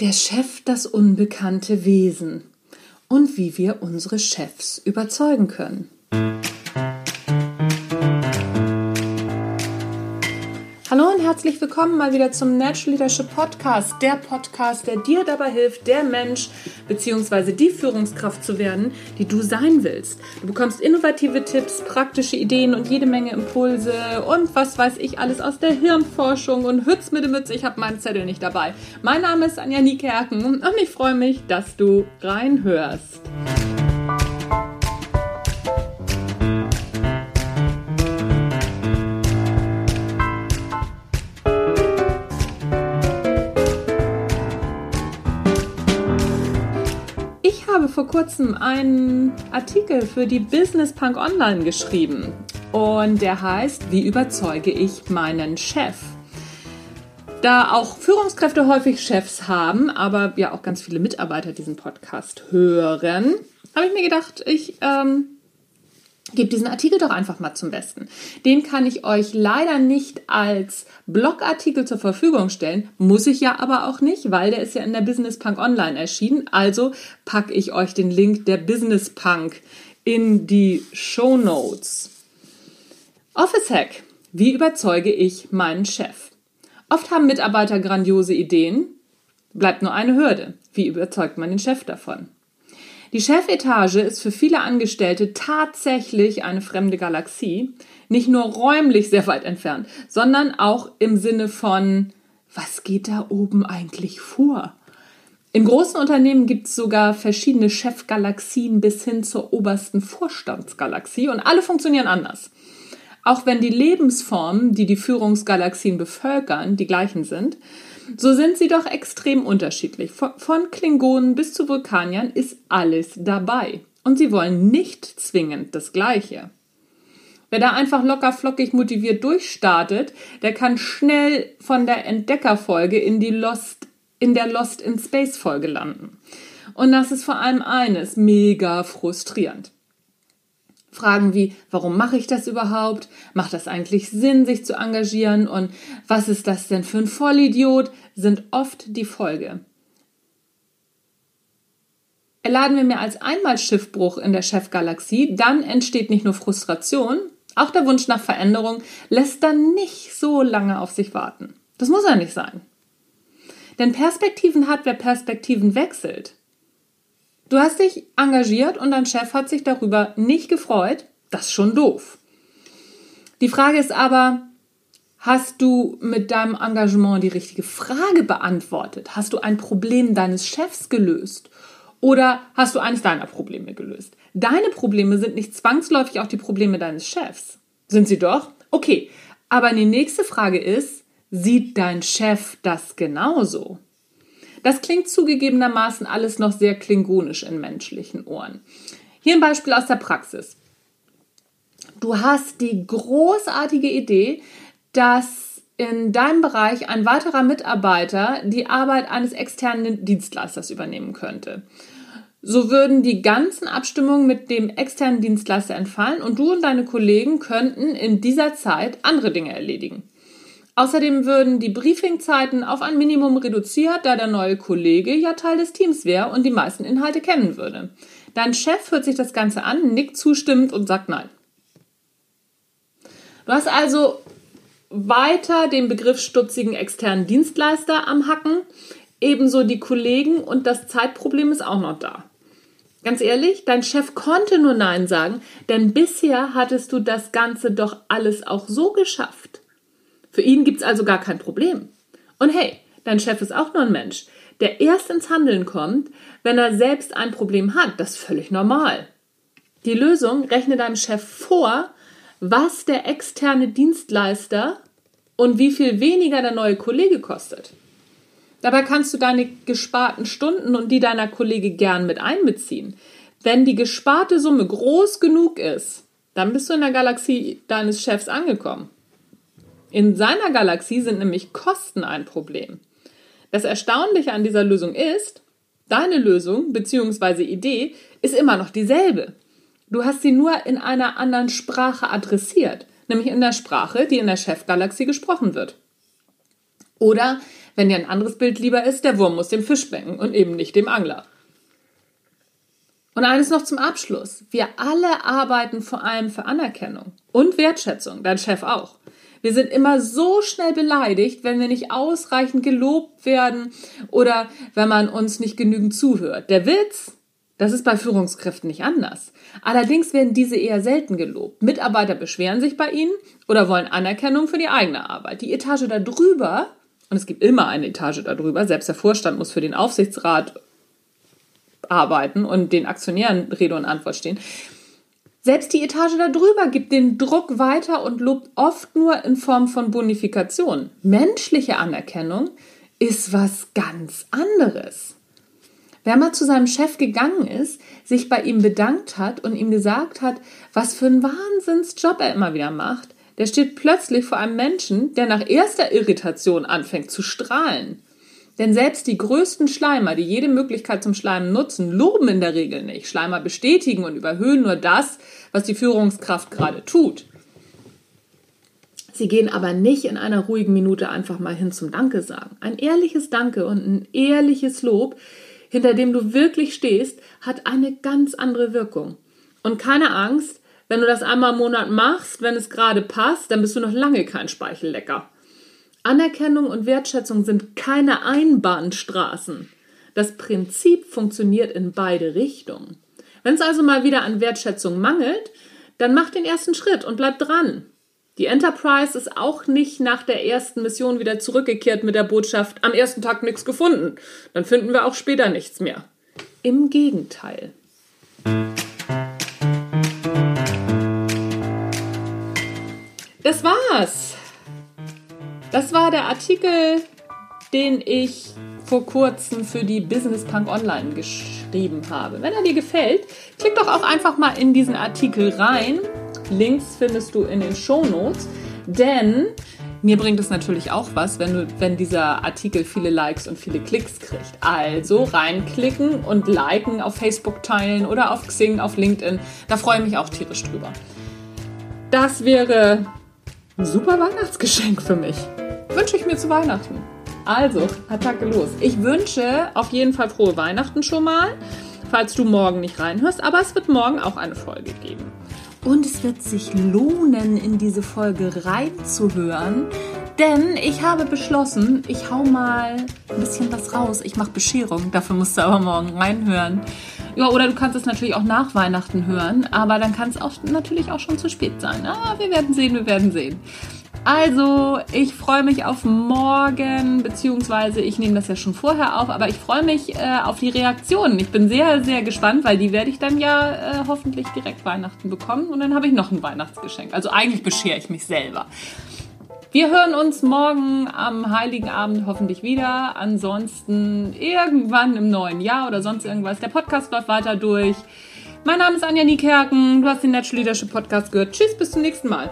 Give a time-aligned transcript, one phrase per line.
[0.00, 2.42] Der Chef das unbekannte Wesen
[3.06, 5.88] und wie wir unsere Chefs überzeugen können.
[10.90, 15.52] Hallo und herzlich willkommen mal wieder zum Natural Leadership Podcast, der Podcast, der dir dabei
[15.52, 16.50] hilft, der Mensch
[16.88, 17.52] bzw.
[17.52, 20.20] die Führungskraft zu werden, die du sein willst.
[20.40, 23.92] Du bekommst innovative Tipps, praktische Ideen und jede Menge Impulse
[24.26, 27.80] und was weiß ich alles aus der Hirnforschung und Hütz mit der Mütze, ich habe
[27.80, 28.74] meinen Zettel nicht dabei.
[29.02, 33.20] Mein Name ist Anja Niekerken und ich freue mich, dass du reinhörst.
[47.94, 52.32] Vor kurzem einen Artikel für die Business Punk Online geschrieben
[52.72, 55.94] und der heißt, wie überzeuge ich meinen Chef?
[57.40, 63.36] Da auch Führungskräfte häufig Chefs haben, aber ja auch ganz viele Mitarbeiter diesen Podcast hören,
[63.76, 65.33] habe ich mir gedacht, ich ähm,
[66.34, 68.08] Gebt diesen Artikel doch einfach mal zum Besten.
[68.44, 73.88] Den kann ich euch leider nicht als Blogartikel zur Verfügung stellen, muss ich ja aber
[73.88, 76.48] auch nicht, weil der ist ja in der Business Punk Online erschienen.
[76.50, 76.92] Also
[77.24, 79.60] packe ich euch den Link der Business Punk
[80.04, 82.10] in die Show Notes.
[83.34, 84.02] Office Hack.
[84.32, 86.30] Wie überzeuge ich meinen Chef?
[86.88, 88.86] Oft haben Mitarbeiter grandiose Ideen,
[89.52, 90.54] bleibt nur eine Hürde.
[90.72, 92.28] Wie überzeugt man den Chef davon?
[93.14, 97.70] Die Chefetage ist für viele Angestellte tatsächlich eine fremde Galaxie,
[98.08, 102.12] nicht nur räumlich sehr weit entfernt, sondern auch im Sinne von,
[102.52, 104.74] was geht da oben eigentlich vor?
[105.52, 111.62] In großen Unternehmen gibt es sogar verschiedene Chefgalaxien bis hin zur obersten Vorstandsgalaxie und alle
[111.62, 112.50] funktionieren anders.
[113.24, 117.56] Auch wenn die Lebensformen, die die Führungsgalaxien bevölkern, die gleichen sind,
[118.18, 120.12] so sind sie doch extrem unterschiedlich.
[120.12, 123.80] Von Klingonen bis zu Vulkaniern ist alles dabei.
[124.04, 126.50] Und sie wollen nicht zwingend das Gleiche.
[127.48, 133.30] Wer da einfach locker flockig motiviert durchstartet, der kann schnell von der Entdeckerfolge in die
[133.30, 133.86] Lost,
[134.18, 136.18] in der Lost in Space Folge landen.
[136.74, 139.70] Und das ist vor allem eines, mega frustrierend.
[140.94, 143.08] Fragen wie, warum mache ich das überhaupt?
[143.34, 145.48] Macht das eigentlich Sinn, sich zu engagieren?
[145.48, 145.70] Und
[146.06, 147.90] was ist das denn für ein Vollidiot?
[148.14, 149.60] sind oft die Folge.
[152.44, 157.18] Erladen wir mehr als einmal Schiffbruch in der Chefgalaxie, dann entsteht nicht nur Frustration,
[157.56, 161.54] auch der Wunsch nach Veränderung lässt dann nicht so lange auf sich warten.
[161.78, 162.60] Das muss ja nicht sein.
[163.78, 166.34] Denn Perspektiven hat, wer Perspektiven wechselt.
[167.48, 171.04] Du hast dich engagiert und dein Chef hat sich darüber nicht gefreut.
[171.30, 172.18] Das ist schon doof.
[173.40, 174.42] Die Frage ist aber,
[175.18, 179.16] hast du mit deinem Engagement die richtige Frage beantwortet?
[179.16, 181.50] Hast du ein Problem deines Chefs gelöst?
[182.00, 184.16] Oder hast du eines deiner Probleme gelöst?
[184.34, 187.58] Deine Probleme sind nicht zwangsläufig auch die Probleme deines Chefs.
[187.88, 188.50] Sind sie doch?
[188.70, 189.10] Okay.
[189.48, 193.78] Aber die nächste Frage ist, sieht dein Chef das genauso?
[194.64, 198.62] Das klingt zugegebenermaßen alles noch sehr klingonisch in menschlichen Ohren.
[199.20, 200.56] Hier ein Beispiel aus der Praxis.
[202.00, 204.42] Du hast die großartige Idee,
[204.92, 211.62] dass in deinem Bereich ein weiterer Mitarbeiter die Arbeit eines externen Dienstleisters übernehmen könnte.
[212.40, 217.38] So würden die ganzen Abstimmungen mit dem externen Dienstleister entfallen und du und deine Kollegen
[217.38, 220.04] könnten in dieser Zeit andere Dinge erledigen.
[220.76, 225.72] Außerdem würden die Briefingzeiten auf ein Minimum reduziert, da der neue Kollege ja Teil des
[225.72, 227.90] Teams wäre und die meisten Inhalte kennen würde.
[228.34, 231.28] Dein Chef hört sich das Ganze an, nickt zustimmend und sagt nein.
[233.46, 234.20] Du hast also
[234.90, 238.62] weiter den Begriff stutzigen externen Dienstleister am Hacken,
[239.20, 242.24] ebenso die Kollegen und das Zeitproblem ist auch noch da.
[243.04, 247.98] Ganz ehrlich, dein Chef konnte nur Nein sagen, denn bisher hattest du das Ganze doch
[248.08, 249.60] alles auch so geschafft.
[250.34, 251.90] Für ihn gibt es also gar kein Problem.
[252.40, 254.26] Und hey, dein Chef ist auch nur ein Mensch,
[254.58, 256.10] der erst ins Handeln kommt,
[256.42, 257.92] wenn er selbst ein Problem hat.
[257.98, 259.06] Das ist völlig normal.
[259.84, 261.88] Die Lösung rechne deinem Chef vor,
[262.40, 264.80] was der externe Dienstleister
[265.36, 267.70] und wie viel weniger der neue Kollege kostet.
[268.60, 272.96] Dabei kannst du deine gesparten Stunden und die deiner Kollege gern mit einbeziehen.
[273.40, 276.04] Wenn die gesparte Summe groß genug ist,
[276.34, 278.90] dann bist du in der Galaxie deines Chefs angekommen.
[279.94, 282.80] In seiner Galaxie sind nämlich Kosten ein Problem.
[283.52, 285.42] Das Erstaunliche an dieser Lösung ist,
[285.88, 287.44] deine Lösung bzw.
[287.44, 289.34] Idee ist immer noch dieselbe.
[289.88, 294.26] Du hast sie nur in einer anderen Sprache adressiert, nämlich in der Sprache, die in
[294.26, 295.76] der Chefgalaxie gesprochen wird.
[296.98, 297.40] Oder,
[297.76, 300.56] wenn dir ein anderes Bild lieber ist, der Wurm muss dem Fisch schmecken und eben
[300.56, 301.24] nicht dem Angler.
[303.14, 304.42] Und eines noch zum Abschluss.
[304.50, 308.96] Wir alle arbeiten vor allem für Anerkennung und Wertschätzung, dein Chef auch.
[309.44, 313.74] Wir sind immer so schnell beleidigt, wenn wir nicht ausreichend gelobt werden
[314.10, 316.48] oder wenn man uns nicht genügend zuhört.
[316.48, 317.12] Der Witz,
[317.58, 319.34] das ist bei Führungskräften nicht anders.
[319.60, 321.62] Allerdings werden diese eher selten gelobt.
[321.62, 323.12] Mitarbeiter beschweren sich bei ihnen
[323.46, 325.42] oder wollen Anerkennung für die eigene Arbeit.
[325.42, 326.68] Die Etage darüber,
[327.10, 330.54] und es gibt immer eine Etage darüber, selbst der Vorstand muss für den Aufsichtsrat
[331.90, 334.38] arbeiten und den Aktionären Rede und Antwort stehen.
[335.46, 339.90] Selbst die Etage darüber gibt den Druck weiter und lobt oft nur in Form von
[339.90, 340.88] Bonifikation.
[341.02, 342.48] Menschliche Anerkennung
[342.98, 345.16] ist was ganz anderes.
[346.02, 350.22] Wer mal zu seinem Chef gegangen ist, sich bei ihm bedankt hat und ihm gesagt
[350.22, 350.36] hat,
[350.72, 355.26] was für einen Wahnsinnsjob er immer wieder macht, der steht plötzlich vor einem Menschen, der
[355.26, 358.00] nach erster Irritation anfängt zu strahlen.
[358.58, 362.82] Denn selbst die größten Schleimer, die jede Möglichkeit zum Schleimen nutzen, loben in der Regel
[362.82, 363.08] nicht.
[363.08, 365.18] Schleimer bestätigen und überhöhen nur das,
[365.50, 367.26] was die Führungskraft gerade tut.
[369.12, 372.56] Sie gehen aber nicht in einer ruhigen Minute einfach mal hin zum Danke sagen.
[372.60, 375.16] Ein ehrliches Danke und ein ehrliches Lob,
[375.68, 379.16] hinter dem du wirklich stehst, hat eine ganz andere Wirkung.
[379.62, 383.60] Und keine Angst, wenn du das einmal im Monat machst, wenn es gerade passt, dann
[383.60, 385.28] bist du noch lange kein Speichellecker.
[386.04, 389.70] Anerkennung und Wertschätzung sind keine Einbahnstraßen.
[390.12, 392.98] Das Prinzip funktioniert in beide Richtungen.
[393.42, 395.50] Wenn es also mal wieder an Wertschätzung mangelt,
[395.96, 397.86] dann mach den ersten Schritt und bleib dran.
[398.36, 402.92] Die Enterprise ist auch nicht nach der ersten Mission wieder zurückgekehrt mit der Botschaft, am
[402.92, 404.16] ersten Tag nichts gefunden.
[404.52, 406.04] Dann finden wir auch später nichts mehr.
[406.62, 407.72] Im Gegenteil.
[413.42, 414.34] Das war's.
[415.74, 417.02] Das war der Artikel,
[417.72, 418.54] den ich
[418.84, 422.40] vor kurzem für die Business Punk Online geschrieben habe.
[422.40, 423.22] Wenn er dir gefällt,
[423.58, 425.98] klick doch auch einfach mal in diesen Artikel rein.
[426.48, 428.46] Links findest du in den Show Notes,
[428.86, 429.46] denn
[430.02, 433.80] mir bringt es natürlich auch was, wenn, du, wenn dieser Artikel viele Likes und viele
[433.80, 434.52] Klicks kriegt.
[434.60, 439.40] Also reinklicken und liken, auf Facebook teilen oder auf Xing, auf LinkedIn.
[439.66, 440.92] Da freue ich mich auch tierisch drüber.
[442.12, 443.04] Das wäre
[443.76, 445.34] ein super Weihnachtsgeschenk für mich
[445.94, 446.98] wünsche ich mir zu Weihnachten.
[447.44, 448.68] Also, Attacke los.
[448.80, 451.54] Ich wünsche auf jeden Fall frohe Weihnachten schon mal,
[452.10, 453.42] falls du morgen nicht reinhörst.
[453.44, 455.30] Aber es wird morgen auch eine Folge geben.
[455.84, 459.86] Und es wird sich lohnen, in diese Folge reinzuhören,
[460.38, 462.96] denn ich habe beschlossen, ich hau mal
[463.28, 464.20] ein bisschen was raus.
[464.24, 466.80] Ich mache Bescherung, dafür musst du aber morgen reinhören.
[467.36, 470.52] Ja, oder du kannst es natürlich auch nach Weihnachten hören, aber dann kann es auch
[470.64, 472.06] natürlich auch schon zu spät sein.
[472.06, 473.60] Ah, wir werden sehen, wir werden sehen.
[474.24, 479.50] Also, ich freue mich auf morgen, beziehungsweise ich nehme das ja schon vorher auf, aber
[479.50, 481.38] ich freue mich äh, auf die Reaktionen.
[481.38, 485.28] Ich bin sehr, sehr gespannt, weil die werde ich dann ja äh, hoffentlich direkt Weihnachten
[485.28, 487.12] bekommen und dann habe ich noch ein Weihnachtsgeschenk.
[487.12, 488.64] Also eigentlich beschere ich mich selber.
[489.72, 493.16] Wir hören uns morgen am Heiligen Abend hoffentlich wieder.
[493.16, 496.60] Ansonsten irgendwann im neuen Jahr oder sonst irgendwas.
[496.60, 497.96] Der Podcast läuft weiter durch.
[498.64, 500.00] Mein Name ist Anja Niekerken.
[500.00, 501.52] Du hast den Natural Leadership Podcast gehört.
[501.52, 502.48] Tschüss, bis zum nächsten Mal.